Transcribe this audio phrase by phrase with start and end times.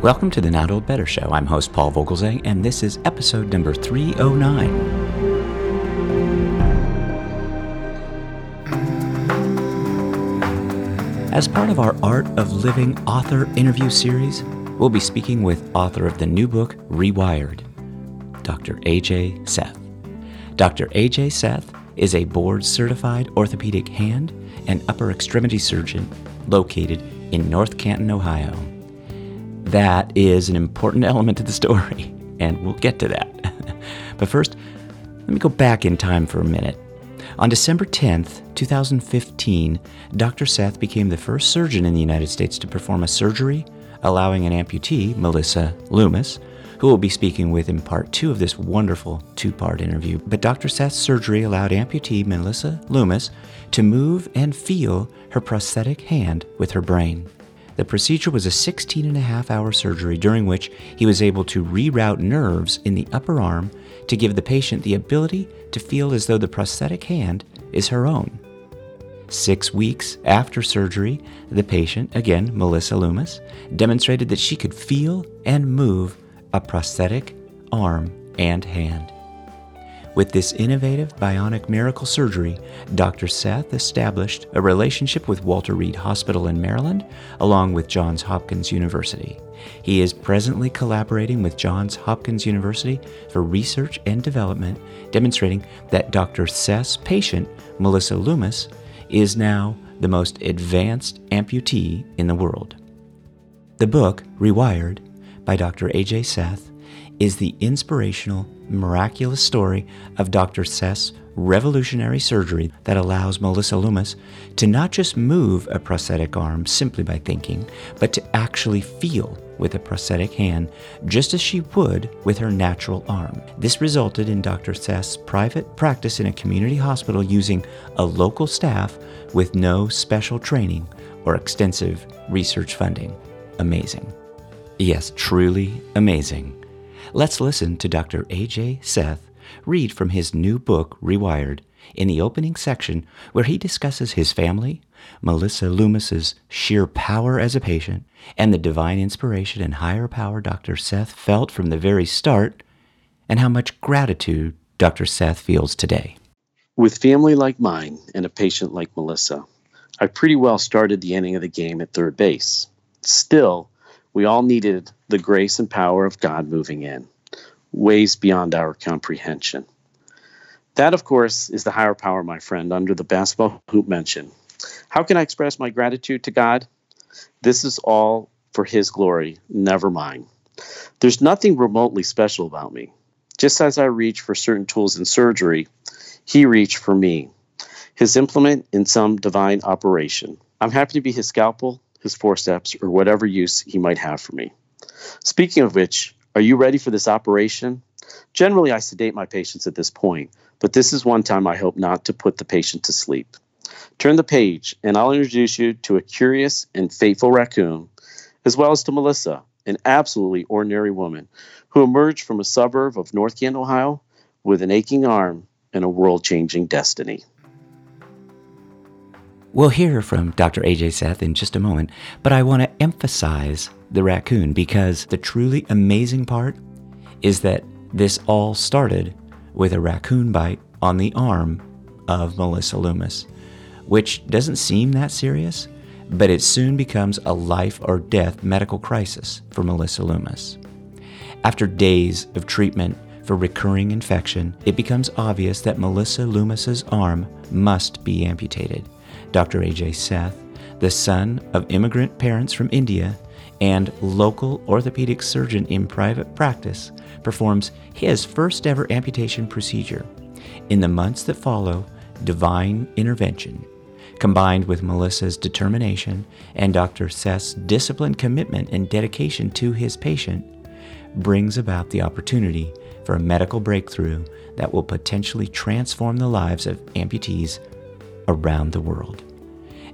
[0.00, 1.28] Welcome to the Not Old Better Show.
[1.32, 4.70] I'm host Paul Vogelzang, and this is episode number 309.
[11.32, 14.44] As part of our Art of Living author interview series,
[14.78, 17.64] we'll be speaking with author of the new book, Rewired,
[18.44, 18.74] Dr.
[18.74, 19.76] AJ Seth.
[20.54, 20.86] Dr.
[20.90, 24.32] AJ Seth is a board certified orthopedic hand
[24.68, 26.08] and upper extremity surgeon
[26.46, 27.02] located
[27.32, 28.77] in North Canton, Ohio.
[29.70, 33.54] That is an important element to the story, and we'll get to that.
[34.16, 34.56] but first,
[35.18, 36.78] let me go back in time for a minute.
[37.38, 39.78] On December 10th, 2015,
[40.16, 40.46] Dr.
[40.46, 43.64] Seth became the first surgeon in the United States to perform a surgery
[44.02, 46.38] allowing an amputee, Melissa Loomis,
[46.78, 50.18] who we'll be speaking with in part two of this wonderful two part interview.
[50.26, 50.68] But Dr.
[50.68, 53.30] Seth's surgery allowed amputee Melissa Loomis
[53.72, 57.28] to move and feel her prosthetic hand with her brain.
[57.78, 61.44] The procedure was a 16 and a half hour surgery during which he was able
[61.44, 63.70] to reroute nerves in the upper arm
[64.08, 68.04] to give the patient the ability to feel as though the prosthetic hand is her
[68.04, 68.36] own.
[69.28, 71.20] Six weeks after surgery,
[71.52, 73.40] the patient, again Melissa Loomis,
[73.76, 76.16] demonstrated that she could feel and move
[76.52, 77.36] a prosthetic
[77.70, 78.10] arm
[78.40, 79.12] and hand.
[80.18, 82.58] With this innovative bionic miracle surgery,
[82.96, 83.28] Dr.
[83.28, 87.06] Seth established a relationship with Walter Reed Hospital in Maryland,
[87.38, 89.38] along with Johns Hopkins University.
[89.84, 92.98] He is presently collaborating with Johns Hopkins University
[93.30, 94.80] for research and development,
[95.12, 96.48] demonstrating that Dr.
[96.48, 97.48] Seth's patient,
[97.78, 98.66] Melissa Loomis,
[99.10, 102.74] is now the most advanced amputee in the world.
[103.76, 104.98] The book, Rewired,
[105.44, 105.92] by Dr.
[105.94, 106.24] A.J.
[106.24, 106.72] Seth,
[107.20, 109.86] is the inspirational miraculous story
[110.18, 110.64] of Dr.
[110.64, 114.16] Seth's revolutionary surgery that allows Melissa Loomis
[114.56, 117.68] to not just move a prosthetic arm simply by thinking,
[118.00, 120.70] but to actually feel with a prosthetic hand
[121.06, 123.40] just as she would with her natural arm.
[123.56, 124.74] This resulted in Dr.
[124.74, 127.64] Seth's private practice in a community hospital using
[127.96, 128.98] a local staff
[129.32, 130.88] with no special training
[131.24, 133.14] or extensive research funding.
[133.58, 134.12] Amazing.
[134.78, 136.57] Yes, truly amazing.
[137.14, 138.26] Let's listen to Dr.
[138.28, 138.80] A.J.
[138.82, 139.30] Seth
[139.64, 141.60] read from his new book, Rewired,
[141.94, 144.82] in the opening section where he discusses his family,
[145.22, 148.04] Melissa Loomis's sheer power as a patient,
[148.36, 150.76] and the divine inspiration and higher power Dr.
[150.76, 152.62] Seth felt from the very start,
[153.26, 155.06] and how much gratitude Dr.
[155.06, 156.16] Seth feels today.
[156.76, 159.44] With family like mine and a patient like Melissa,
[159.98, 162.66] I pretty well started the inning of the game at third base.
[163.02, 163.70] Still,
[164.18, 167.06] we all needed the grace and power of God moving in,
[167.70, 169.64] ways beyond our comprehension.
[170.74, 174.32] That, of course, is the higher power, my friend, under the basketball hoop mention.
[174.88, 176.66] How can I express my gratitude to God?
[177.42, 180.26] This is all for His glory, never mine.
[180.98, 182.92] There's nothing remotely special about me.
[183.36, 185.68] Just as I reach for certain tools in surgery,
[186.24, 187.30] He reached for me,
[187.94, 190.38] His implement in some divine operation.
[190.60, 194.34] I'm happy to be His scalpel his forceps, or whatever use he might have for
[194.34, 194.52] me.
[195.24, 197.82] Speaking of which, are you ready for this operation?
[198.32, 201.76] Generally, I sedate my patients at this point, but this is one time I hope
[201.76, 203.36] not to put the patient to sleep.
[203.98, 207.88] Turn the page, and I'll introduce you to a curious and faithful raccoon,
[208.44, 211.28] as well as to Melissa, an absolutely ordinary woman
[211.70, 214.00] who emerged from a suburb of North Canton, Ohio,
[214.42, 217.24] with an aching arm and a world changing destiny.
[219.58, 220.60] We'll hear from Dr.
[220.60, 221.90] AJ Seth in just a moment,
[222.22, 226.54] but I want to emphasize the raccoon because the truly amazing part
[227.22, 229.16] is that this all started
[229.54, 231.60] with a raccoon bite on the arm
[232.06, 233.26] of Melissa Loomis,
[233.86, 235.66] which doesn't seem that serious,
[236.10, 240.56] but it soon becomes a life or death medical crisis for Melissa Loomis.
[241.42, 248.04] After days of treatment for recurring infection, it becomes obvious that Melissa Loomis's arm must
[248.04, 248.88] be amputated.
[249.32, 249.62] Dr.
[249.62, 249.92] A.J.
[249.92, 250.36] Seth,
[250.80, 253.18] the son of immigrant parents from India
[253.60, 260.06] and local orthopedic surgeon in private practice, performs his first ever amputation procedure.
[260.70, 261.84] In the months that follow,
[262.24, 263.64] divine intervention,
[264.18, 267.08] combined with Melissa's determination and Dr.
[267.08, 270.44] Seth's disciplined commitment and dedication to his patient,
[271.16, 272.72] brings about the opportunity
[273.04, 274.24] for a medical breakthrough
[274.56, 277.58] that will potentially transform the lives of amputees
[278.28, 279.24] around the world.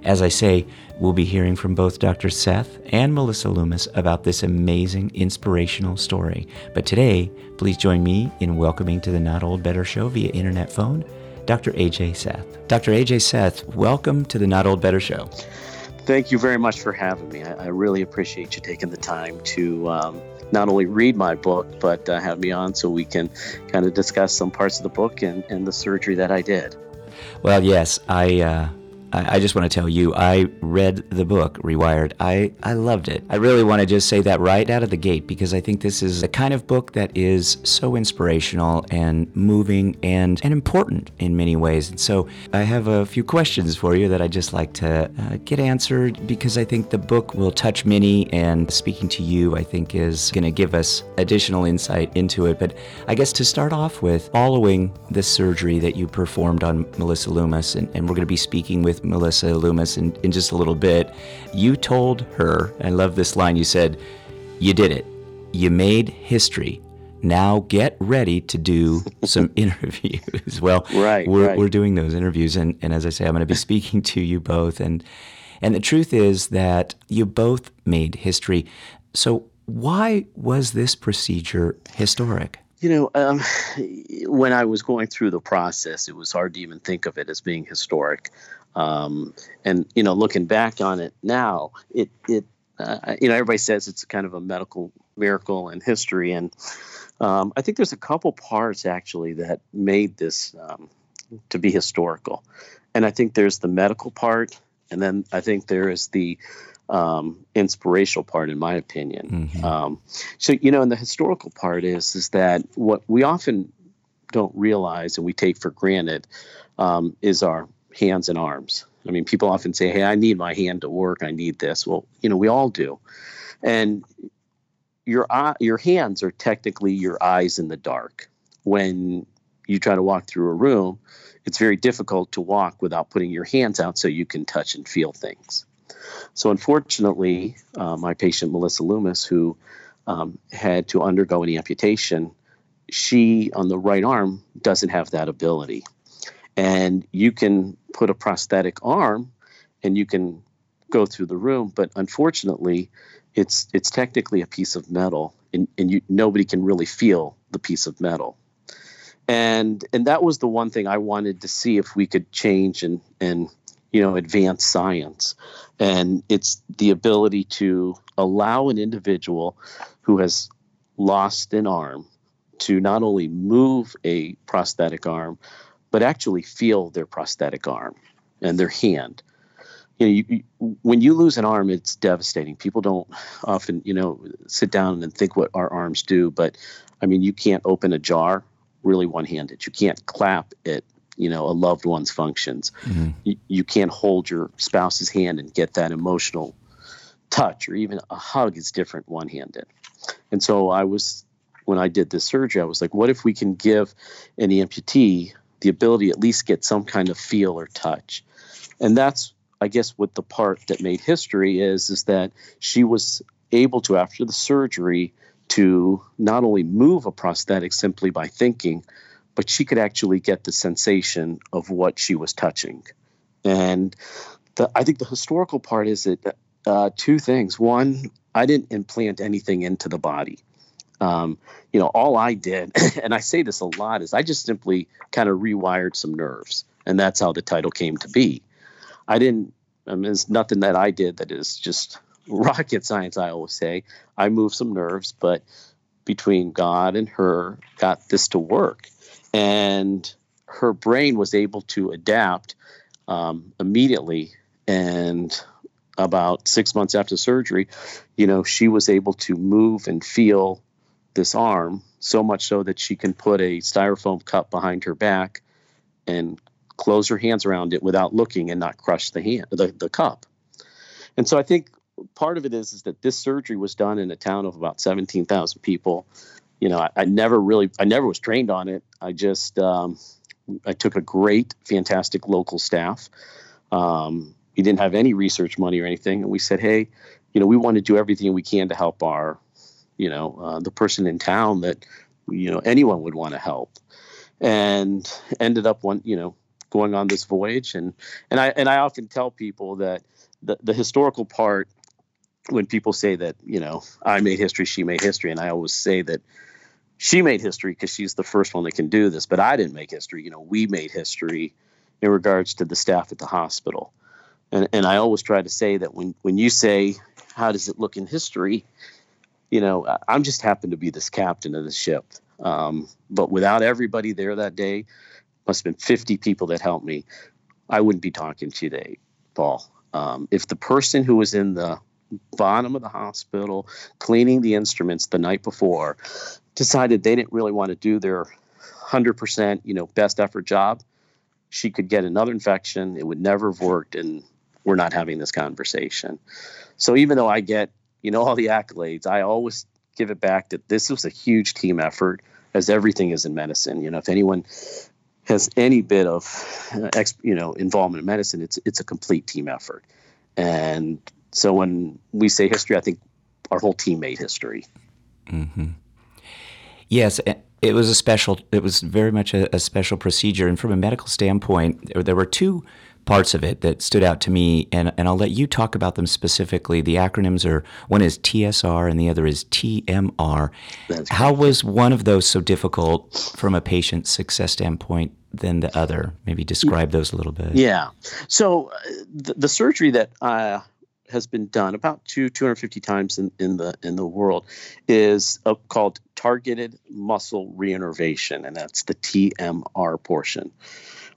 [0.02, 0.66] As I say,
[1.00, 2.28] we'll be hearing from both Dr.
[2.28, 6.46] Seth and Melissa Loomis about this amazing, inspirational story.
[6.74, 10.70] But today, please join me in welcoming to the Not Old Better show via internet
[10.70, 11.04] phone
[11.46, 11.72] Dr.
[11.72, 12.68] AJ Seth.
[12.68, 12.92] Dr.
[12.92, 15.28] AJ Seth, welcome to the Not Old Better show.
[16.06, 17.42] Thank you very much for having me.
[17.42, 20.20] I, I really appreciate you taking the time to um,
[20.52, 23.30] not only read my book, but uh, have me on so we can
[23.68, 26.76] kind of discuss some parts of the book and, and the surgery that I did.
[27.42, 28.40] Well, yes, I.
[28.40, 28.68] Uh
[29.14, 32.12] I, I just want to tell you, I read the book, Rewired.
[32.18, 33.22] I, I loved it.
[33.30, 35.80] I really want to just say that right out of the gate because I think
[35.80, 41.12] this is a kind of book that is so inspirational and moving and, and important
[41.20, 41.90] in many ways.
[41.90, 45.38] And so I have a few questions for you that I'd just like to uh,
[45.44, 49.62] get answered because I think the book will touch many, and speaking to you, I
[49.62, 52.58] think, is going to give us additional insight into it.
[52.58, 52.76] But
[53.06, 57.76] I guess to start off with, following the surgery that you performed on Melissa Loomis,
[57.76, 60.74] and, and we're going to be speaking with Melissa Loomis in, in just a little
[60.74, 61.14] bit.
[61.52, 63.98] You told her, I love this line, you said,
[64.60, 65.06] You did it.
[65.52, 66.80] You made history.
[67.22, 70.60] Now get ready to do some interviews.
[70.60, 71.58] Well, right, we're, right.
[71.58, 72.56] we're doing those interviews.
[72.56, 74.80] And, and as I say, I'm going to be speaking to you both.
[74.80, 75.02] And,
[75.62, 78.66] and the truth is that you both made history.
[79.14, 82.58] So, why was this procedure historic?
[82.84, 83.40] You know, um,
[84.26, 87.30] when I was going through the process, it was hard to even think of it
[87.30, 88.30] as being historic.
[88.76, 89.32] Um,
[89.64, 92.44] and you know, looking back on it now, it it
[92.78, 96.54] uh, you know everybody says it's kind of a medical miracle in history, and
[97.20, 100.90] um, I think there's a couple parts actually that made this um,
[101.48, 102.44] to be historical.
[102.94, 104.60] And I think there's the medical part,
[104.90, 106.36] and then I think there is the
[106.88, 109.50] um, inspirational part, in my opinion.
[109.52, 109.64] Mm-hmm.
[109.64, 110.00] Um,
[110.38, 113.72] so you know, and the historical part is is that what we often
[114.32, 116.26] don't realize and we take for granted
[116.78, 118.84] um, is our hands and arms.
[119.06, 121.18] I mean, people often say, "Hey, I need my hand to work.
[121.22, 122.98] I need this." Well, you know, we all do,
[123.62, 124.04] and
[125.06, 128.28] your eye, your hands are technically your eyes in the dark.
[128.62, 129.26] When
[129.66, 130.98] you try to walk through a room,
[131.44, 134.88] it's very difficult to walk without putting your hands out so you can touch and
[134.88, 135.66] feel things.
[136.34, 139.56] So, unfortunately, uh, my patient Melissa Loomis, who
[140.06, 142.32] um, had to undergo an amputation,
[142.90, 145.84] she on the right arm doesn't have that ability.
[146.56, 149.32] And you can put a prosthetic arm
[149.82, 150.42] and you can
[150.90, 152.88] go through the room but unfortunately
[153.34, 157.58] it's it's technically a piece of metal and, and you nobody can really feel the
[157.58, 158.36] piece of metal.
[159.26, 162.82] And and that was the one thing i wanted to see if we could change
[162.82, 163.48] and and
[163.94, 165.36] you know advanced science
[165.78, 169.56] and it's the ability to allow an individual
[170.02, 170.50] who has
[170.96, 172.04] lost an arm
[172.58, 175.38] to not only move a prosthetic arm
[175.94, 177.94] but actually feel their prosthetic arm
[178.42, 179.22] and their hand.
[180.00, 182.56] You know, you, you, when you lose an arm, it's devastating.
[182.56, 183.06] People don't
[183.44, 186.32] often, you know, sit down and think what our arms do.
[186.32, 186.56] But
[187.00, 188.42] I mean, you can't open a jar
[188.82, 189.64] really one-handed.
[189.64, 190.82] You can't clap at,
[191.16, 192.72] you know, a loved one's functions.
[192.82, 193.10] Mm-hmm.
[193.24, 196.54] You, you can't hold your spouse's hand and get that emotional
[197.30, 199.66] touch, or even a hug is different one-handed.
[200.30, 201.24] And so I was,
[201.64, 203.94] when I did this surgery, I was like, what if we can give
[204.38, 205.32] an amputee
[205.64, 208.22] the ability at least get some kind of feel or touch.
[208.80, 209.32] And that's,
[209.62, 213.96] I guess, what the part that made history is, is that she was able to,
[213.96, 215.14] after the surgery,
[215.48, 218.84] to not only move a prosthetic simply by thinking,
[219.34, 222.84] but she could actually get the sensation of what she was touching.
[223.44, 223.94] And
[224.54, 226.36] the, I think the historical part is that
[226.66, 227.58] uh, two things.
[227.58, 230.38] One, I didn't implant anything into the body.
[231.00, 231.38] Um,
[231.72, 234.88] you know, all I did, and I say this a lot, is I just simply
[235.10, 238.42] kind of rewired some nerves, and that's how the title came to be.
[239.06, 239.52] I didn't.
[239.86, 243.18] I mean, it's nothing that I did that is just rocket science.
[243.18, 243.82] I always say
[244.16, 245.42] I moved some nerves, but
[246.04, 248.88] between God and her, got this to work,
[249.34, 250.14] and
[250.46, 252.54] her brain was able to adapt
[253.08, 254.32] um, immediately.
[254.68, 255.38] And
[255.98, 257.68] about six months after surgery,
[258.16, 260.62] you know, she was able to move and feel
[261.14, 265.42] this arm so much so that she can put a styrofoam cup behind her back
[266.06, 266.40] and
[266.76, 270.26] close her hands around it without looking and not crush the hand the, the cup.
[271.16, 271.70] And so i think
[272.16, 274.80] part of it is is that this surgery was done in a town of about
[274.80, 276.04] 17,000 people
[276.60, 279.98] you know I, I, never really i never was trained on it i just um,
[280.66, 283.08] i took a great fantastic local staff
[283.72, 286.88] um, we didn't have any research money or anything and we said hey
[287.32, 289.38] you know we want to do everything we can to help our
[289.96, 291.84] you know, uh, the person in town that,
[292.28, 293.78] you know, anyone would want to help.
[294.40, 296.34] And ended up one, you know,
[296.70, 297.74] going on this voyage.
[297.74, 297.94] And,
[298.30, 300.02] and I, and I often tell people that
[300.42, 301.68] the, the historical part,
[302.50, 305.30] when people say that, you know, I made history, she made history.
[305.30, 306.20] And I always say that
[306.98, 309.74] she made history because she's the first one that can do this, but I didn't
[309.74, 310.22] make history.
[310.22, 311.54] You know, we made history
[312.02, 313.92] in regards to the staff at the hospital.
[314.52, 316.94] And, and I always try to say that when, when you say,
[317.34, 318.64] how does it look in history?
[319.50, 322.04] You know, I'm just happen to be this captain of the ship.
[322.40, 324.84] Um, but without everybody there that day,
[325.46, 327.04] must have been 50 people that helped me.
[327.68, 328.98] I wouldn't be talking today,
[329.34, 329.64] Paul.
[329.92, 331.78] Um, if the person who was in the
[332.36, 333.66] bottom of the hospital
[333.98, 335.96] cleaning the instruments the night before
[336.54, 338.26] decided they didn't really want to do their
[338.84, 340.82] 100% you know best effort job.
[341.50, 342.96] She could get another infection.
[342.96, 344.22] It would never have worked and
[344.64, 346.18] we're not having this conversation.
[346.76, 347.70] So even though i get
[348.02, 349.66] you know all the accolades i always
[349.96, 352.20] give it back that this was a huge team effort
[352.52, 353.82] as everything is in medicine.
[353.82, 354.44] You know if anyone
[355.24, 359.48] has any bit of uh, you know involvement in medicine it's it's a complete team
[359.48, 359.84] effort.
[360.36, 360.98] And
[361.34, 362.98] so when we say history i think
[363.50, 364.64] our whole team made history
[365.26, 365.68] mm-hmm.
[366.88, 367.20] yes
[367.62, 370.76] it was a special it was very much a, a, special procedure and from a
[370.76, 372.64] medical standpoint there, there were two
[373.04, 375.94] parts of it that stood out to me, and, and I'll let you talk about
[375.94, 376.80] them specifically.
[376.80, 380.50] The acronyms are one is TSR and the other is TMR.
[381.10, 386.14] How was one of those so difficult from a patient success standpoint than the other?
[386.26, 387.54] Maybe describe those a little bit.
[387.54, 387.90] Yeah.
[388.28, 388.78] So uh,
[389.12, 390.60] the, the, surgery that uh,
[391.10, 394.46] has been done about two 250 times in, in the in the world
[394.88, 400.50] is uh, called targeted muscle reinnervation, and that's the TMR portion.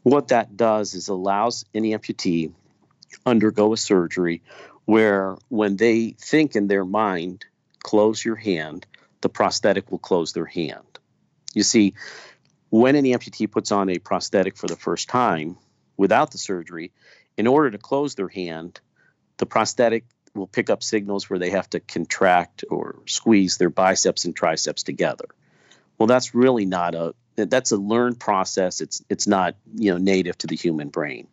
[0.04, 2.52] What that does is allows any amputee
[3.26, 4.42] undergo a surgery
[4.86, 7.46] where when they think in their mind,
[7.80, 8.86] close your hand,
[9.22, 11.00] the prosthetic will close their hand.
[11.54, 11.94] You see,
[12.70, 15.58] when an amputee puts on a prosthetic for the first time
[15.98, 16.92] without the surgery,
[17.38, 18.80] in order to close their hand,
[19.38, 24.26] the prosthetic will pick up signals where they have to contract or squeeze their biceps
[24.26, 25.26] and triceps together.
[25.98, 28.82] Well, that's really not a that's a learned process.
[28.82, 31.28] It's it's not you know native to the human brain.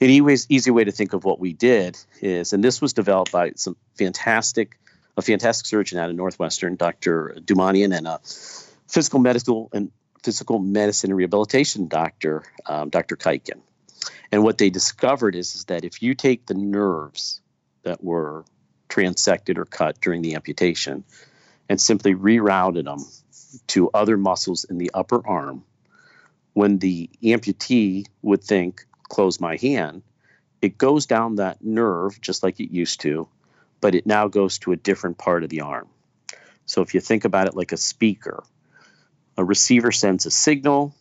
[0.00, 3.52] An easy, way to think of what we did is, and this was developed by
[3.54, 4.76] some fantastic,
[5.16, 7.36] a fantastic surgeon out of Northwestern, Dr.
[7.38, 8.18] Dumanian, and a
[8.88, 9.92] physical medical and
[10.24, 13.14] physical medicine and rehabilitation doctor, um, Dr.
[13.14, 13.60] Kuiken.
[14.32, 17.40] And what they discovered is, is that if you take the nerves
[17.82, 18.44] that were
[18.88, 21.04] transected or cut during the amputation
[21.68, 23.04] and simply rerouted them
[23.68, 25.64] to other muscles in the upper arm,
[26.54, 30.02] when the amputee would think, close my hand,
[30.62, 33.28] it goes down that nerve just like it used to,
[33.82, 35.88] but it now goes to a different part of the arm.
[36.64, 38.42] So if you think about it like a speaker,
[39.36, 40.94] a receiver sends a signal,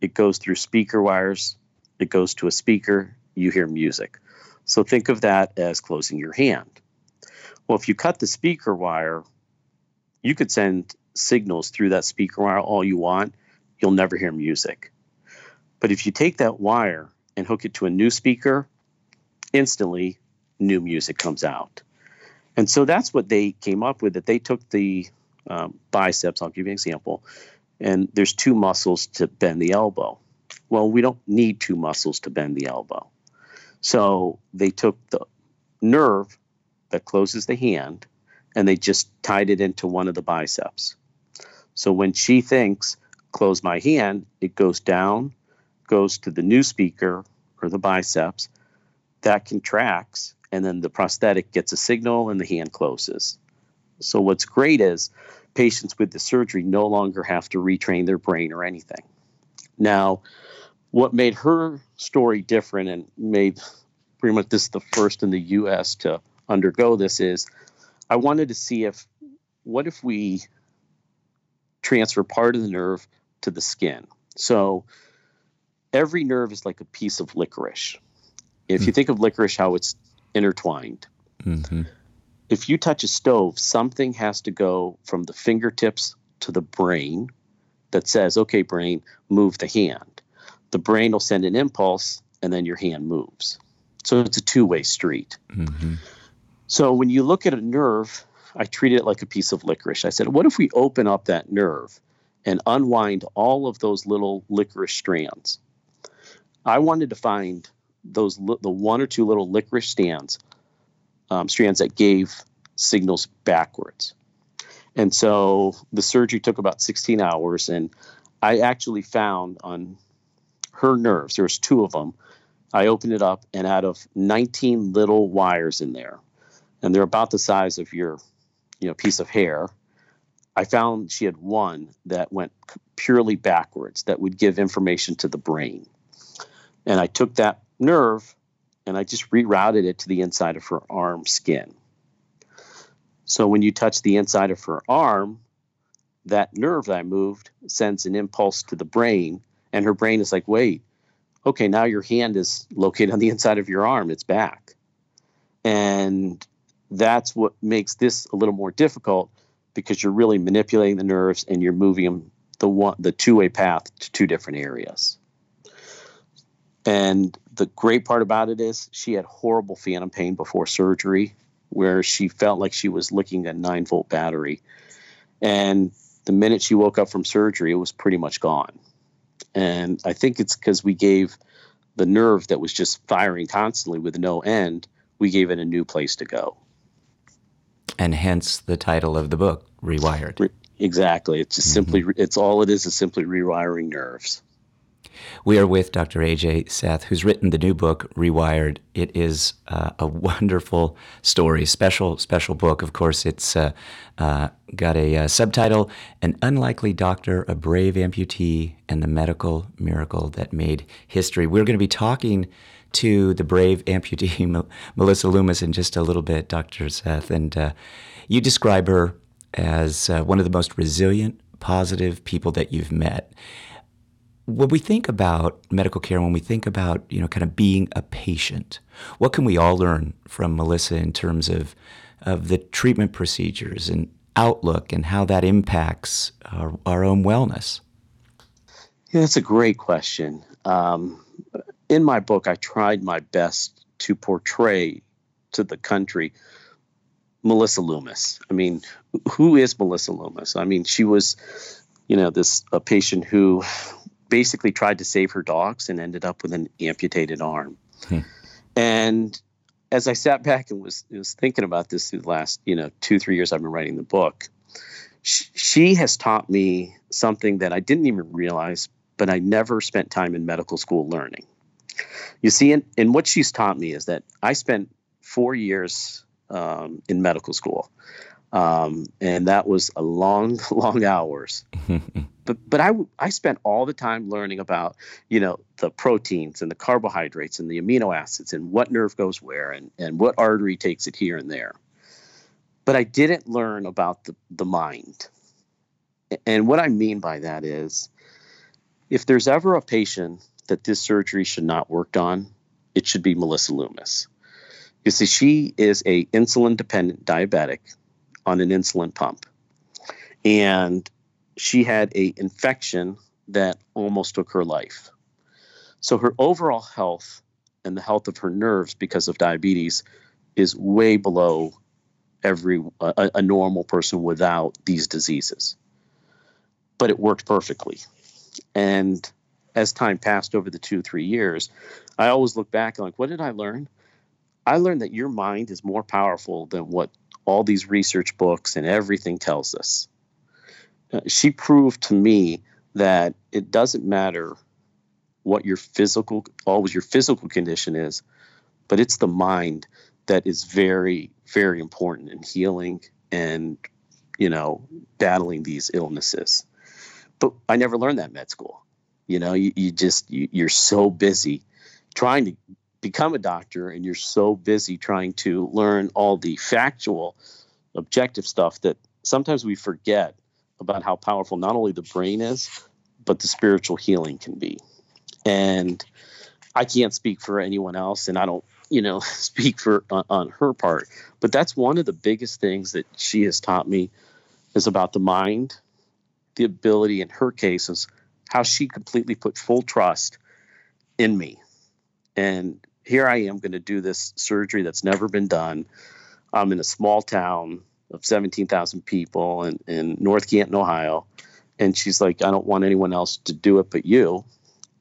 [0.00, 1.56] it goes through speaker wires,
[1.98, 4.18] it goes to a speaker, you hear music.
[4.64, 6.70] So think of that as closing your hand.
[7.66, 9.22] Well, if you cut the speaker wire,
[10.22, 13.34] you could send signals through that speaker wire all you want,
[13.80, 14.92] you'll never hear music.
[15.80, 18.66] But if you take that wire and hook it to a new speaker,
[19.52, 20.18] instantly
[20.58, 21.82] new music comes out.
[22.56, 24.14] And so that's what they came up with.
[24.14, 25.06] That they took the
[25.48, 26.40] um, biceps.
[26.40, 27.22] I'll give you an example.
[27.78, 30.18] And there's two muscles to bend the elbow.
[30.68, 33.08] Well, we don't need two muscles to bend the elbow.
[33.80, 35.20] So they took the
[35.80, 36.36] nerve
[36.90, 38.06] that closes the hand
[38.54, 40.96] and they just tied it into one of the biceps.
[41.74, 42.96] So when she thinks,
[43.32, 45.34] close my hand, it goes down,
[45.86, 47.24] goes to the new speaker
[47.62, 48.48] or the biceps,
[49.20, 53.38] that contracts, and then the prosthetic gets a signal and the hand closes.
[54.00, 55.10] So what's great is
[55.54, 59.04] patients with the surgery no longer have to retrain their brain or anything.
[59.78, 60.22] Now,
[60.96, 63.60] what made her story different and made
[64.18, 67.46] pretty much this the first in the US to undergo this is
[68.08, 69.06] I wanted to see if
[69.62, 70.40] what if we
[71.82, 73.06] transfer part of the nerve
[73.42, 74.06] to the skin.
[74.36, 74.86] So
[75.92, 77.98] every nerve is like a piece of licorice.
[78.66, 78.86] If mm.
[78.86, 78.94] you hmm.
[78.94, 79.96] think of licorice, how it's
[80.32, 81.06] intertwined.
[81.42, 81.82] Mm-hmm.
[82.48, 87.28] If you touch a stove, something has to go from the fingertips to the brain
[87.90, 90.15] that says, okay, brain, move the hand.
[90.70, 93.58] The brain will send an impulse and then your hand moves.
[94.04, 95.38] So it's a two way street.
[95.50, 95.94] Mm-hmm.
[96.66, 100.04] So when you look at a nerve, I treat it like a piece of licorice.
[100.04, 102.00] I said, what if we open up that nerve
[102.44, 105.58] and unwind all of those little licorice strands?
[106.64, 107.68] I wanted to find
[108.04, 110.38] those the one or two little licorice strands,
[111.30, 112.42] um, strands that gave
[112.76, 114.14] signals backwards.
[114.94, 117.90] And so the surgery took about 16 hours, and
[118.42, 119.98] I actually found on
[120.78, 122.14] her nerves, there was two of them.
[122.72, 126.18] I opened it up, and out of 19 little wires in there,
[126.82, 128.18] and they're about the size of your
[128.80, 129.68] you know piece of hair
[130.54, 132.52] i found she had one that went
[132.94, 135.86] purely backwards that would give information to the brain
[136.84, 138.36] and i took that nerve
[138.86, 141.74] and I just rerouted it to the inside of her arm skin.
[143.24, 145.40] So when you touch the inside of her arm,
[146.26, 149.42] that nerve that I moved sends an impulse to the brain,
[149.76, 150.80] and her brain is like, wait,
[151.44, 154.74] okay, now your hand is located on the inside of your arm, it's back.
[155.64, 156.44] And
[156.90, 159.30] that's what makes this a little more difficult
[159.74, 163.94] because you're really manipulating the nerves and you're moving them the one the two-way path
[163.98, 165.18] to two different areas.
[166.86, 171.34] And the great part about it is she had horrible phantom pain before surgery
[171.68, 174.62] where she felt like she was looking at 9 volt battery.
[175.42, 175.92] And
[176.24, 178.78] the minute she woke up from surgery, it was pretty much gone.
[179.56, 181.36] And I think it's because we gave
[181.96, 184.86] the nerve that was just firing constantly with no end,
[185.18, 186.58] we gave it a new place to go.
[187.98, 190.38] And hence the title of the book, Rewired.
[190.38, 191.40] Re- exactly.
[191.40, 191.90] It's just mm-hmm.
[191.90, 194.42] simply, it's all it is is simply rewiring nerves.
[195.44, 196.20] We are with Dr.
[196.20, 198.78] AJ Seth, who's written the new book, Rewired.
[198.94, 202.82] It is uh, a wonderful story, special, special book.
[202.82, 203.72] Of course, it's uh,
[204.18, 205.90] uh, got a uh, subtitle
[206.22, 211.46] An Unlikely Doctor, a Brave Amputee, and the Medical Miracle That Made History.
[211.46, 212.46] We're going to be talking
[212.92, 216.88] to the brave amputee, Melissa Loomis, in just a little bit, Dr.
[216.88, 217.30] Seth.
[217.30, 217.72] And uh,
[218.28, 219.14] you describe her
[219.54, 223.32] as uh, one of the most resilient, positive people that you've met
[224.46, 227.88] when we think about medical care, when we think about you know kind of being
[227.94, 228.80] a patient,
[229.18, 231.74] what can we all learn from Melissa in terms of
[232.22, 237.80] of the treatment procedures and outlook and how that impacts our, our own wellness?
[239.10, 240.44] Yeah, that's a great question.
[240.64, 241.24] Um,
[241.88, 245.02] in my book, I tried my best to portray
[245.52, 246.32] to the country
[247.42, 248.40] Melissa Loomis.
[248.50, 248.82] I mean,
[249.30, 250.56] who is Melissa Loomis?
[250.56, 251.36] I mean, she was,
[252.08, 253.62] you know, this a patient who
[254.28, 257.76] basically tried to save her dogs and ended up with an amputated arm.
[258.08, 258.20] Hmm.
[258.74, 259.40] And
[259.90, 262.90] as I sat back and was was thinking about this through the last you know
[263.00, 264.48] two three years I've been writing the book,
[265.22, 270.10] she, she has taught me something that I didn't even realize, but I never spent
[270.10, 271.46] time in medical school learning.
[272.42, 277.02] You see, and, and what she's taught me is that I spent four years um,
[277.08, 277.90] in medical school.
[278.52, 281.64] Um, and that was a long, long hours.
[282.46, 284.96] but but I I spent all the time learning about
[285.28, 289.42] you know the proteins and the carbohydrates and the amino acids and what nerve goes
[289.42, 291.72] where and and what artery takes it here and there.
[292.86, 295.28] But I didn't learn about the the mind.
[296.46, 298.08] And what I mean by that is,
[299.10, 302.46] if there's ever a patient that this surgery should not worked on,
[302.94, 304.26] it should be Melissa Loomis.
[305.04, 307.78] You see, she is a insulin dependent diabetic
[308.44, 309.46] on an insulin pump.
[310.44, 311.08] And
[311.56, 313.16] she had a infection
[313.48, 315.10] that almost took her life.
[316.00, 317.42] So her overall health
[317.84, 320.02] and the health of her nerves because of diabetes
[320.54, 321.72] is way below
[322.42, 325.76] every a, a normal person without these diseases.
[326.98, 327.98] But it worked perfectly.
[328.74, 329.30] And
[329.74, 331.70] as time passed over the two, three years,
[332.18, 333.88] I always look back and like, what did I learn?
[334.66, 337.10] I learned that your mind is more powerful than what
[337.44, 340.08] all these research books and everything tells us.
[341.12, 342.62] Uh, she proved to me
[342.94, 344.56] that it doesn't matter
[345.42, 348.22] what your physical always your physical condition is,
[348.88, 349.86] but it's the mind
[350.26, 353.78] that is very very important in healing and
[354.38, 354.88] you know
[355.18, 356.66] battling these illnesses.
[357.38, 358.82] But I never learned that med school.
[359.26, 361.62] You know, you, you just you, you're so busy
[362.14, 362.56] trying to
[363.00, 367.36] become a doctor and you're so busy trying to learn all the factual,
[367.94, 370.34] objective stuff that sometimes we forget
[370.80, 372.70] about how powerful not only the brain is,
[373.24, 374.78] but the spiritual healing can be.
[375.44, 376.04] And
[376.74, 380.48] I can't speak for anyone else, and I don't, you know, speak for on, on
[380.50, 381.08] her part.
[381.40, 384.10] But that's one of the biggest things that she has taught me
[384.74, 385.78] is about the mind,
[386.56, 388.06] the ability in her case is
[388.48, 390.38] how she completely put full trust
[391.18, 391.58] in me
[392.36, 395.86] and here I am going to do this surgery that's never been done.
[396.52, 401.26] I'm in a small town of 17,000 people in, in North Canton, Ohio.
[401.78, 404.44] And she's like, I don't want anyone else to do it but you.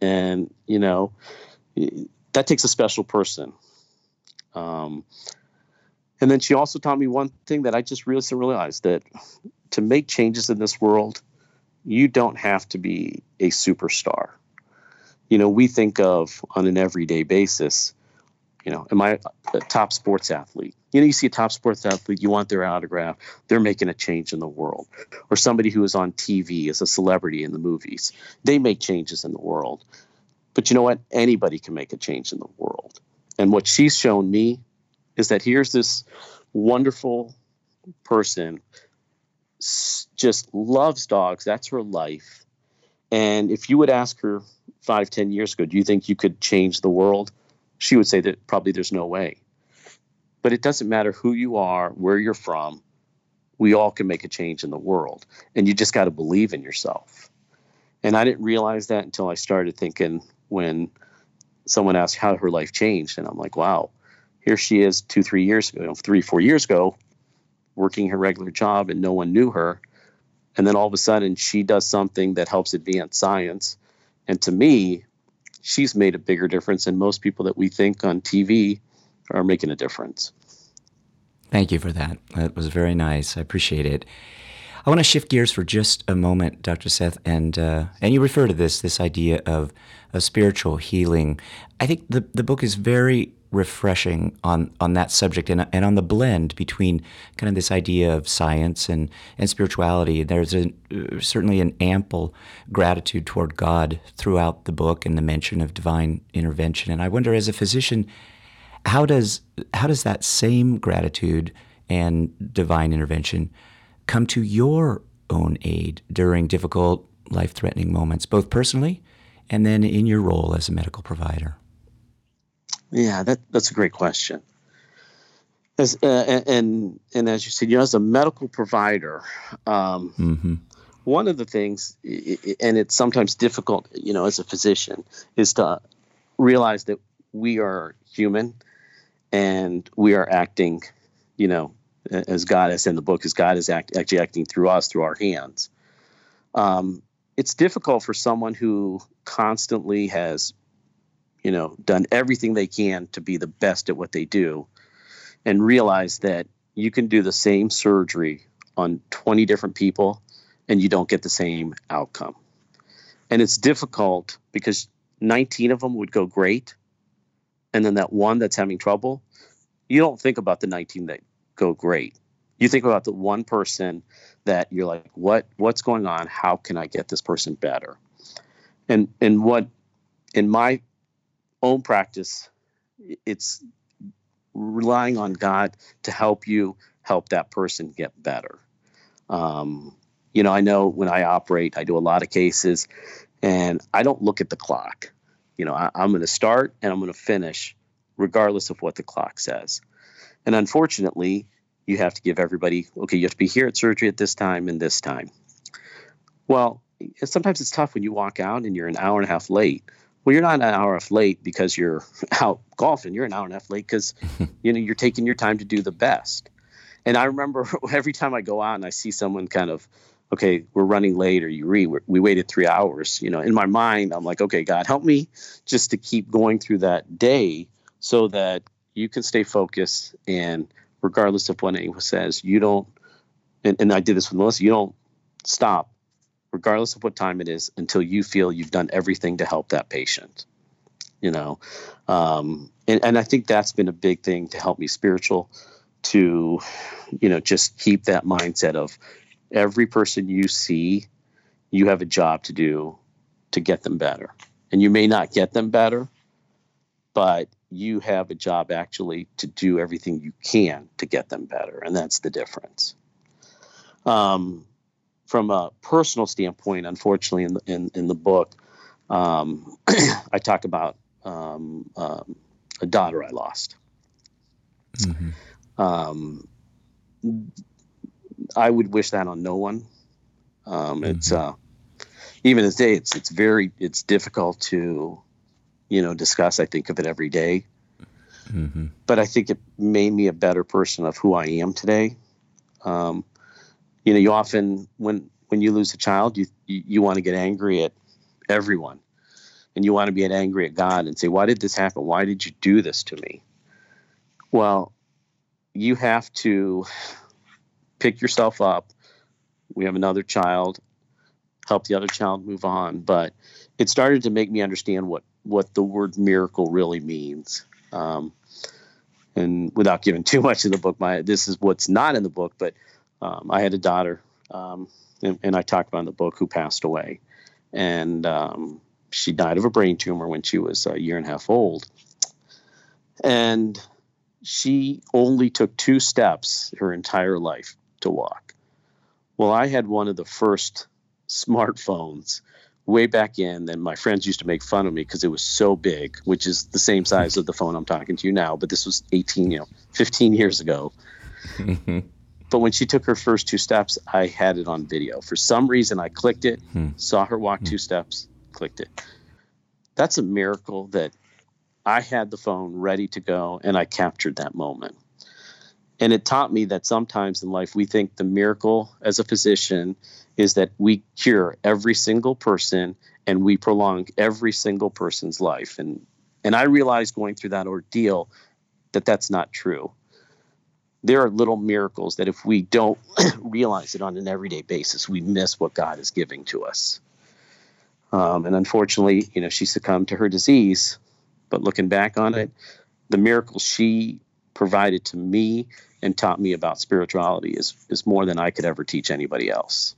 [0.01, 1.11] And, you know,
[2.33, 3.53] that takes a special person.
[4.53, 5.03] Um,
[6.19, 9.03] and then she also taught me one thing that I just really realized that
[9.71, 11.21] to make changes in this world,
[11.83, 14.29] you don't have to be a superstar
[15.29, 17.93] you know, we think of on an everyday basis,
[18.65, 19.19] you know, am I
[19.53, 20.75] a top sports athlete?
[20.91, 23.93] You know, you see a top sports athlete, you want their autograph, they're making a
[23.93, 24.87] change in the world.
[25.29, 28.11] Or somebody who is on TV as a celebrity in the movies,
[28.43, 29.85] they make changes in the world.
[30.55, 30.99] But you know what?
[31.11, 32.99] Anybody can make a change in the world.
[33.37, 34.59] And what she's shown me
[35.15, 36.03] is that here's this
[36.53, 37.35] wonderful
[38.03, 38.61] person,
[40.15, 41.43] just loves dogs.
[41.43, 42.45] That's her life.
[43.11, 44.41] And if you would ask her
[44.81, 47.31] five, ten years ago, do you think you could change the world?
[47.77, 49.37] She would say that probably there's no way.
[50.41, 52.81] But it doesn't matter who you are, where you're from,
[53.57, 55.25] we all can make a change in the world.
[55.55, 57.29] And you just got to believe in yourself.
[58.03, 60.91] And I didn't realize that until I started thinking when
[61.65, 63.17] someone asked how her life changed.
[63.17, 63.89] And I'm like, wow,
[64.41, 66.97] here she is two, three years ago, three, four years ago,
[67.75, 69.81] working her regular job and no one knew her.
[70.55, 73.77] And then all of a sudden she does something that helps advance science.
[74.27, 75.05] And to me,
[75.65, 78.79] she's made a bigger difference than most people that we think on TV
[79.31, 80.31] are making a difference.
[81.49, 82.19] Thank you for that.
[82.35, 83.35] That was very nice.
[83.35, 84.05] I appreciate it.
[84.85, 86.89] I want to shift gears for just a moment, Dr.
[86.89, 89.73] Seth, and uh, and you refer to this this idea of
[90.13, 91.39] a spiritual healing.
[91.79, 95.95] I think the the book is very refreshing on on that subject and and on
[95.95, 97.01] the blend between
[97.35, 100.21] kind of this idea of science and and spirituality.
[100.21, 102.35] There's a uh, certainly an ample
[102.71, 106.91] gratitude toward God throughout the book and the mention of divine intervention.
[106.91, 108.05] And I wonder, as a physician,
[108.85, 109.41] how does
[109.73, 111.51] how does that same gratitude
[111.89, 113.49] and divine intervention
[114.07, 119.01] come to your own aid during difficult, life threatening moments, both personally
[119.49, 121.55] and then in your role as a medical provider?
[122.91, 124.41] Yeah, that, that's a great question.
[125.77, 129.23] As, uh, and and as you said, you know, as a medical provider,
[129.67, 130.55] um, mm-hmm.
[131.03, 135.03] one of the things, and it's sometimes difficult, you know, as a physician,
[135.35, 135.81] is to
[136.37, 136.99] realize that
[137.33, 138.53] we are human,
[139.33, 140.81] and we are acting,
[141.35, 141.73] you know,
[142.11, 145.03] as God has in the book, as God is act, actually acting through us, through
[145.03, 145.69] our hands.
[146.53, 147.01] Um,
[147.37, 150.53] it's difficult for someone who constantly has,
[151.43, 154.67] you know, done everything they can to be the best at what they do,
[155.43, 158.45] and realize that you can do the same surgery
[158.77, 160.21] on 20 different people
[160.67, 162.35] and you don't get the same outcome.
[163.29, 164.87] And it's difficult because
[165.21, 166.75] 19 of them would go great.
[167.73, 169.21] And then that one that's having trouble,
[169.89, 171.21] you don't think about the 19 that
[171.55, 172.19] go great.
[172.57, 174.03] You think about the one person
[174.45, 176.27] that you're like, what what's going on?
[176.27, 177.97] How can I get this person better?
[178.87, 179.67] And and what
[180.33, 180.81] in my
[181.61, 182.49] own practice,
[183.25, 183.63] it's
[184.53, 188.59] relying on God to help you help that person get better.
[189.29, 189.95] Um,
[190.33, 192.87] you know, I know when I operate, I do a lot of cases,
[193.41, 195.11] and I don't look at the clock.
[195.57, 197.75] You know, I, I'm going to start and I'm going to finish,
[198.17, 199.81] regardless of what the clock says.
[200.45, 201.47] And unfortunately,
[201.85, 204.35] you have to give everybody, okay, you have to be here at surgery at this
[204.35, 205.29] time and this time.
[206.47, 206.81] Well,
[207.23, 209.83] sometimes it's tough when you walk out and you're an hour and a half late.
[210.23, 212.03] Well, you're not an hour and a half late because you're
[212.41, 213.13] out golfing.
[213.13, 214.13] You're an hour and a half late because
[214.63, 216.49] you know you're taking your time to do the best.
[217.05, 219.87] And I remember every time I go out and I see someone kind of,
[220.33, 223.21] okay, we're running late, or you read, we waited three hours.
[223.21, 225.29] You know, in my mind, I'm like, okay, God, help me
[225.65, 227.67] just to keep going through that day
[227.99, 228.63] so that
[228.95, 230.67] you can stay focused and
[231.01, 232.87] regardless of what anyone says, you don't,
[233.63, 234.95] and, and I did this with Melissa, you don't
[235.43, 235.91] stop,
[236.51, 239.89] regardless of what time it is, until you feel you've done everything to help that
[239.89, 240.45] patient.
[241.21, 241.59] You know,
[242.07, 245.49] um, and, and I think that's been a big thing to help me spiritual
[246.03, 246.59] to,
[247.19, 248.97] you know, just keep that mindset of
[249.51, 251.07] every person you see,
[251.71, 252.99] you have a job to do
[253.51, 254.33] to get them better.
[254.71, 256.07] And you may not get them better,
[257.13, 261.79] but you have a job actually to do everything you can to get them better,
[261.79, 262.95] and that's the difference.
[264.05, 264.65] Um,
[265.25, 268.55] from a personal standpoint, unfortunately, in the, in, in the book,
[269.09, 269.77] um,
[270.31, 272.35] I talk about um, um,
[272.81, 273.75] a daughter I lost.
[274.97, 275.81] Mm-hmm.
[275.81, 276.47] Um,
[278.55, 279.85] I would wish that on no one.
[280.65, 281.03] Um, mm-hmm.
[281.05, 281.53] It's uh,
[282.43, 285.21] even today, it's it's very it's difficult to
[285.95, 286.59] you know, discuss.
[286.59, 287.65] I think of it every day.
[288.51, 288.87] Mm-hmm.
[289.07, 292.17] But I think it made me a better person of who I am today.
[292.83, 293.23] Um,
[294.03, 297.21] you know, you often when when you lose a child, you you, you want to
[297.21, 297.93] get angry at
[298.49, 298.99] everyone,
[299.73, 302.03] and you want to be angry at God and say, "Why did this happen?
[302.03, 303.41] Why did you do this to me?"
[304.51, 304.91] Well,
[305.73, 306.85] you have to
[307.99, 308.91] pick yourself up.
[309.73, 310.79] We have another child,
[311.69, 313.33] help the other child move on, but
[313.77, 317.65] it started to make me understand what what the word miracle really means.
[317.93, 318.33] Um,
[319.35, 322.29] and without giving too much of the book, my this is what's not in the
[322.29, 322.53] book.
[322.57, 322.73] But
[323.21, 324.87] um, I had a daughter, um,
[325.21, 327.19] and, and, I talk about in the book who passed away,
[327.71, 328.81] and um,
[329.11, 331.85] she died of a brain tumor when she was a year and a half old.
[333.23, 333.79] And
[334.43, 338.53] she only took two steps her entire life to walk.
[339.37, 340.87] Well, I had one of the first
[341.29, 342.41] smartphones
[342.85, 345.41] way back in and my friends used to make fun of me because it was
[345.41, 348.55] so big which is the same size of the phone i'm talking to you now
[348.55, 350.91] but this was 18 you know 15 years ago
[352.51, 355.67] but when she took her first two steps i had it on video for some
[355.67, 356.89] reason i clicked it hmm.
[356.95, 357.65] saw her walk hmm.
[357.65, 358.89] two steps clicked it
[359.95, 361.11] that's a miracle that
[361.85, 364.95] i had the phone ready to go and i captured that moment
[365.99, 369.95] and it taught me that sometimes in life we think the miracle as a physician
[370.37, 372.95] is that we cure every single person
[373.27, 375.79] and we prolong every single person's life.
[375.79, 376.05] And
[376.43, 378.29] and i realized going through that ordeal
[378.91, 379.91] that that's not true.
[381.03, 382.97] There are little miracles that if we don't
[383.39, 386.99] realize it on an everyday basis we miss what god is giving to us.
[388.11, 390.99] Um, and unfortunately you know she succumbed to her disease
[391.49, 392.51] but looking back on it
[393.09, 394.19] the miracle she
[394.53, 395.67] provided to me
[396.01, 399.95] and taught me about spirituality is is more than I could ever teach anybody else.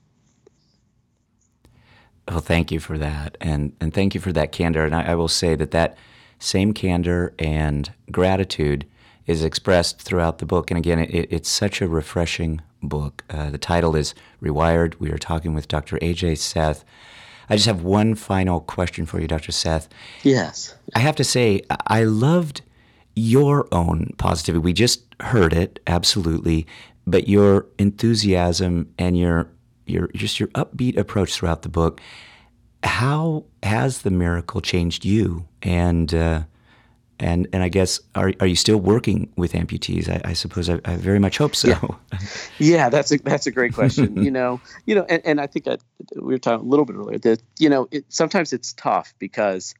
[2.28, 4.84] Well, thank you for that, and and thank you for that candor.
[4.86, 5.98] And I, I will say that that
[6.40, 8.86] same candor and gratitude
[9.26, 10.72] is expressed throughout the book.
[10.72, 13.24] And again, it, it's such a refreshing book.
[13.30, 14.96] Uh, the title is Rewired.
[15.00, 15.98] We are talking with Dr.
[15.98, 16.86] AJ Seth.
[17.50, 19.52] I just have one final question for you, Dr.
[19.52, 19.88] Seth.
[20.24, 20.76] Yes.
[20.96, 22.62] I have to say, I loved
[23.16, 24.60] your own positivity.
[24.60, 26.68] We just heard it, absolutely,
[27.06, 29.50] but your enthusiasm and your
[29.90, 32.02] your just your upbeat approach throughout the book.
[32.84, 35.48] How has the miracle changed you?
[35.62, 36.44] And uh,
[37.20, 40.10] and and I guess are are you still working with amputees?
[40.10, 41.70] I, I suppose I, I, very much hope so.
[41.70, 42.20] Yeah.
[42.60, 44.24] yeah, that's a that's a great question.
[44.24, 45.78] you know, you know, and, and I think I,
[46.16, 49.74] we were talking a little bit earlier that you know it, sometimes it's tough because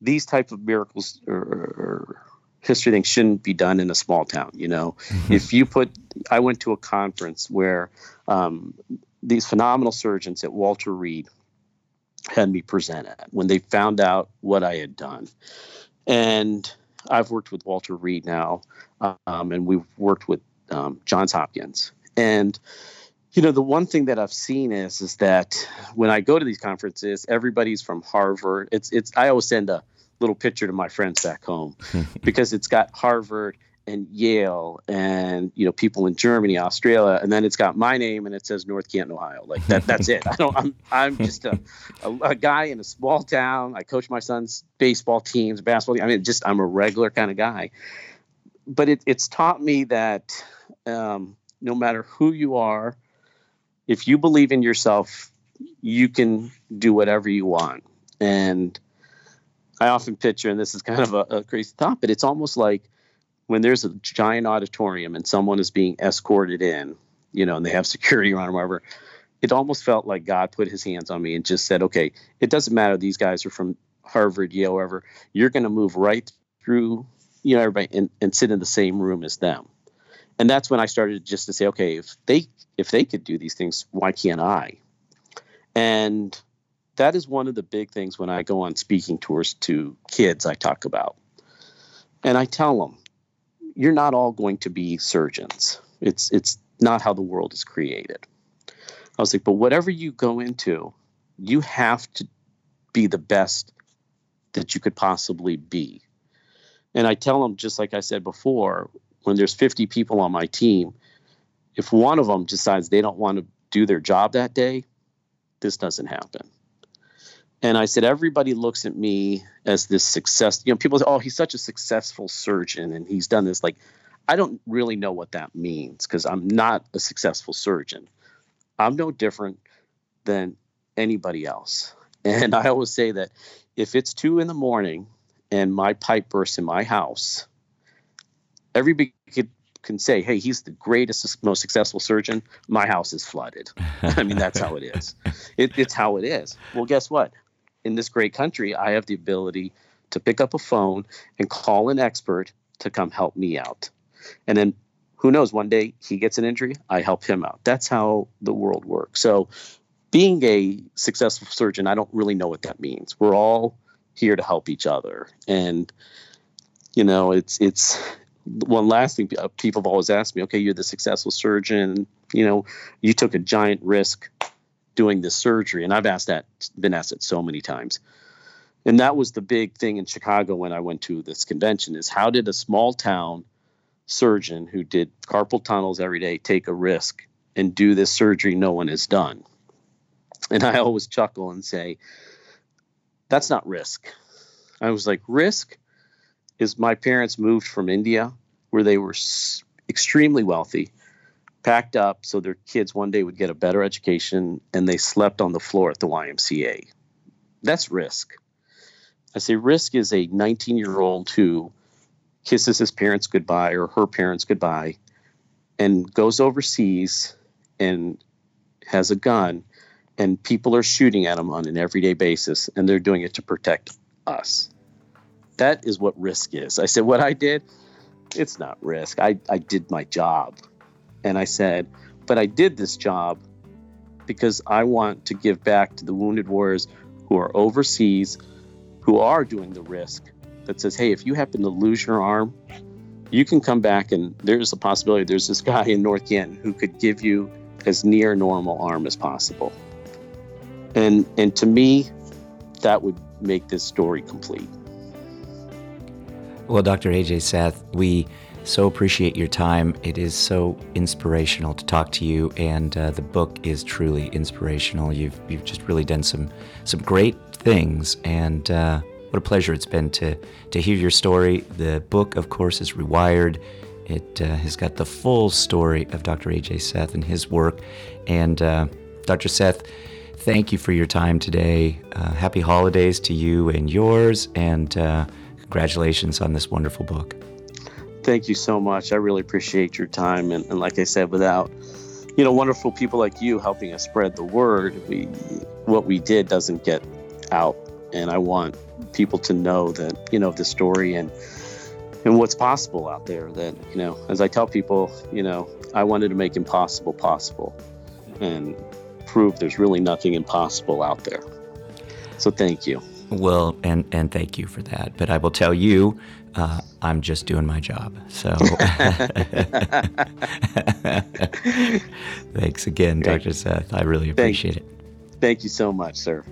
[0.00, 2.20] these type of miracles are,
[2.62, 4.50] history things shouldn't be done in a small town.
[4.54, 5.32] You know, mm-hmm.
[5.32, 5.90] if you put,
[6.30, 7.90] I went to a conference where
[8.28, 8.74] um,
[9.22, 11.28] these phenomenal surgeons at Walter Reed
[12.28, 15.28] had me present at when they found out what I had done.
[16.06, 16.72] And
[17.10, 18.62] I've worked with Walter Reed now,
[19.00, 21.92] um, and we've worked with um, Johns Hopkins.
[22.16, 22.58] And
[23.32, 25.56] you know, the one thing that I've seen is is that
[25.94, 28.68] when I go to these conferences, everybody's from Harvard.
[28.72, 29.82] It's it's I always send a
[30.22, 31.76] little picture to my friends back home
[32.22, 33.56] because it's got Harvard
[33.86, 38.26] and Yale and you know people in Germany, Australia, and then it's got my name
[38.26, 39.44] and it says North Canton, Ohio.
[39.46, 40.26] Like that, that's it.
[40.26, 40.56] I don't.
[40.56, 41.58] I'm I'm just a,
[42.02, 43.74] a, a, guy in a small town.
[43.76, 45.96] I coach my son's baseball teams, basketball.
[45.96, 46.04] Team.
[46.04, 47.70] I mean, just I'm a regular kind of guy.
[48.66, 50.44] But it, it's taught me that
[50.86, 52.96] um, no matter who you are,
[53.88, 55.30] if you believe in yourself,
[55.80, 57.84] you can do whatever you want.
[58.20, 58.78] And
[59.82, 62.56] I often picture, and this is kind of a, a crazy thought, but it's almost
[62.56, 62.82] like
[63.46, 66.96] when there's a giant auditorium and someone is being escorted in,
[67.32, 68.82] you know, and they have security around or whatever,
[69.40, 72.48] it almost felt like God put his hands on me and just said, okay, it
[72.48, 72.96] doesn't matter.
[72.96, 75.02] These guys are from Harvard, Yale, wherever.
[75.32, 76.30] You're going to move right
[76.64, 77.06] through,
[77.42, 79.68] you know, everybody and, and sit in the same room as them.
[80.38, 82.46] And that's when I started just to say, okay, if they
[82.78, 84.78] if they could do these things, why can't I?
[85.74, 86.40] And
[86.96, 90.46] that is one of the big things when I go on speaking tours to kids
[90.46, 91.16] I talk about.
[92.22, 92.98] And I tell them,
[93.74, 95.80] you're not all going to be surgeons.
[96.00, 98.18] It's it's not how the world is created.
[99.18, 100.92] I was like, but whatever you go into,
[101.38, 102.28] you have to
[102.92, 103.72] be the best
[104.52, 106.02] that you could possibly be.
[106.94, 108.90] And I tell them, just like I said before,
[109.22, 110.94] when there's 50 people on my team,
[111.74, 114.84] if one of them decides they don't want to do their job that day,
[115.60, 116.50] this doesn't happen.
[117.62, 120.62] And I said, everybody looks at me as this success.
[120.64, 123.62] You know, people say, oh, he's such a successful surgeon and he's done this.
[123.62, 123.76] Like,
[124.28, 128.08] I don't really know what that means because I'm not a successful surgeon.
[128.78, 129.60] I'm no different
[130.24, 130.56] than
[130.96, 131.94] anybody else.
[132.24, 133.30] And I always say that
[133.76, 135.06] if it's two in the morning
[135.50, 137.46] and my pipe bursts in my house,
[138.74, 139.50] everybody could,
[139.82, 142.42] can say, hey, he's the greatest, most successful surgeon.
[142.68, 143.70] My house is flooded.
[144.02, 145.14] I mean, that's how it is.
[145.56, 146.56] It, it's how it is.
[146.74, 147.32] Well, guess what?
[147.84, 149.72] In this great country, I have the ability
[150.10, 151.06] to pick up a phone
[151.38, 153.90] and call an expert to come help me out.
[154.46, 154.74] And then
[155.16, 157.60] who knows, one day he gets an injury, I help him out.
[157.64, 159.20] That's how the world works.
[159.20, 159.48] So,
[160.10, 163.18] being a successful surgeon, I don't really know what that means.
[163.18, 163.78] We're all
[164.14, 165.26] here to help each other.
[165.48, 165.90] And,
[166.94, 167.98] you know, it's, it's,
[168.44, 172.64] one last thing people have always asked me okay you're the successful surgeon you know
[173.00, 174.28] you took a giant risk
[174.94, 176.46] doing this surgery and i've asked that
[176.78, 178.00] been asked it so many times
[178.84, 182.08] And that was the big thing in Chicago when I went to this convention is
[182.08, 183.44] how did a small town
[184.06, 187.22] surgeon who did carpal tunnels every day take a risk
[187.54, 189.44] and do this surgery no one has done?
[190.50, 191.98] And I always chuckle and say,
[193.28, 194.12] that's not risk.
[194.80, 195.78] I was like, risk
[196.58, 198.32] is my parents moved from India
[198.70, 199.14] where they were
[199.88, 200.90] extremely wealthy,
[201.62, 205.40] packed up so their kids one day would get a better education, and they slept
[205.40, 206.86] on the floor at the YMCA.
[207.62, 208.34] That's risk.
[209.34, 211.72] I say risk is a 19 year old who
[212.44, 214.96] kisses his parents goodbye or her parents goodbye
[215.78, 217.36] and goes overseas
[217.78, 218.22] and
[218.86, 219.64] has a gun
[220.18, 223.42] and people are shooting at him on an everyday basis and they're doing it to
[223.42, 223.96] protect
[224.26, 224.68] us.
[225.56, 226.78] That is what risk is.
[226.78, 227.62] I said, what I did,
[228.34, 229.20] it's not risk.
[229.20, 230.56] I, I did my job.
[231.24, 231.86] And I said,
[232.26, 233.38] but I did this job
[234.26, 236.86] because I want to give back to the wounded warriors
[237.28, 238.38] who are overseas,
[239.00, 240.24] who are doing the risk
[240.64, 242.54] that says, hey, if you happen to lose your arm,
[243.30, 246.72] you can come back and there's a possibility there's this guy in North Canton who
[246.72, 247.50] could give you
[247.86, 249.72] as near normal arm as possible.
[250.94, 252.10] And and to me,
[252.82, 254.68] that would make this story complete.
[256.68, 257.10] Well, Dr.
[257.10, 258.26] Ajay Seth, we
[258.64, 259.94] so appreciate your time.
[260.02, 265.12] It is so inspirational to talk to you, and uh, the book is truly inspirational.
[265.12, 266.50] You've you've just really done some
[266.84, 270.36] some great things, and uh, what a pleasure it's been to
[270.70, 271.60] to hear your story.
[271.76, 273.60] The book, of course, is Rewired.
[274.06, 276.50] It uh, has got the full story of Dr.
[276.50, 277.80] Ajay Seth and his work,
[278.26, 278.86] and uh,
[279.24, 279.48] Dr.
[279.48, 279.82] Seth.
[280.36, 282.00] Thank you for your time today.
[282.16, 285.26] Uh, happy holidays to you and yours, and uh,
[285.60, 287.41] congratulations on this wonderful book.
[288.22, 289.12] Thank you so much.
[289.12, 290.52] I really appreciate your time.
[290.52, 291.70] And, and like I said, without
[292.36, 295.24] you know wonderful people like you helping us spread the word, we
[295.86, 297.02] what we did doesn't get
[297.50, 297.76] out.
[298.12, 298.76] And I want
[299.12, 301.30] people to know that you know the story and
[302.24, 303.50] and what's possible out there.
[303.50, 307.74] That you know, as I tell people, you know, I wanted to make impossible possible,
[308.40, 308.76] and
[309.26, 311.42] prove there's really nothing impossible out there.
[312.38, 313.02] So thank you.
[313.38, 315.12] Well, and and thank you for that.
[315.16, 316.18] But I will tell you,
[316.54, 318.16] uh, I'm just doing my job.
[318.28, 318.50] So
[322.54, 323.52] thanks again, Dr.
[323.52, 323.92] Seth.
[323.94, 325.40] I really appreciate thank, it.
[325.40, 326.44] Thank you so much, sir.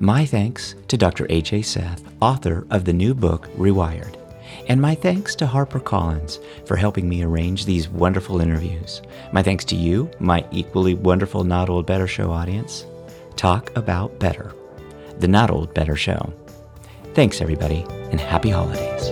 [0.00, 1.26] My thanks to Dr.
[1.26, 4.14] Ajay Seth, author of the new book, Rewired.
[4.68, 9.02] And my thanks to HarperCollins for helping me arrange these wonderful interviews.
[9.32, 12.86] My thanks to you, my equally wonderful Not Old Better Show audience.
[13.36, 14.54] Talk about better.
[15.18, 16.32] The Not Old Better Show.
[17.14, 19.10] Thanks, everybody, and happy holidays.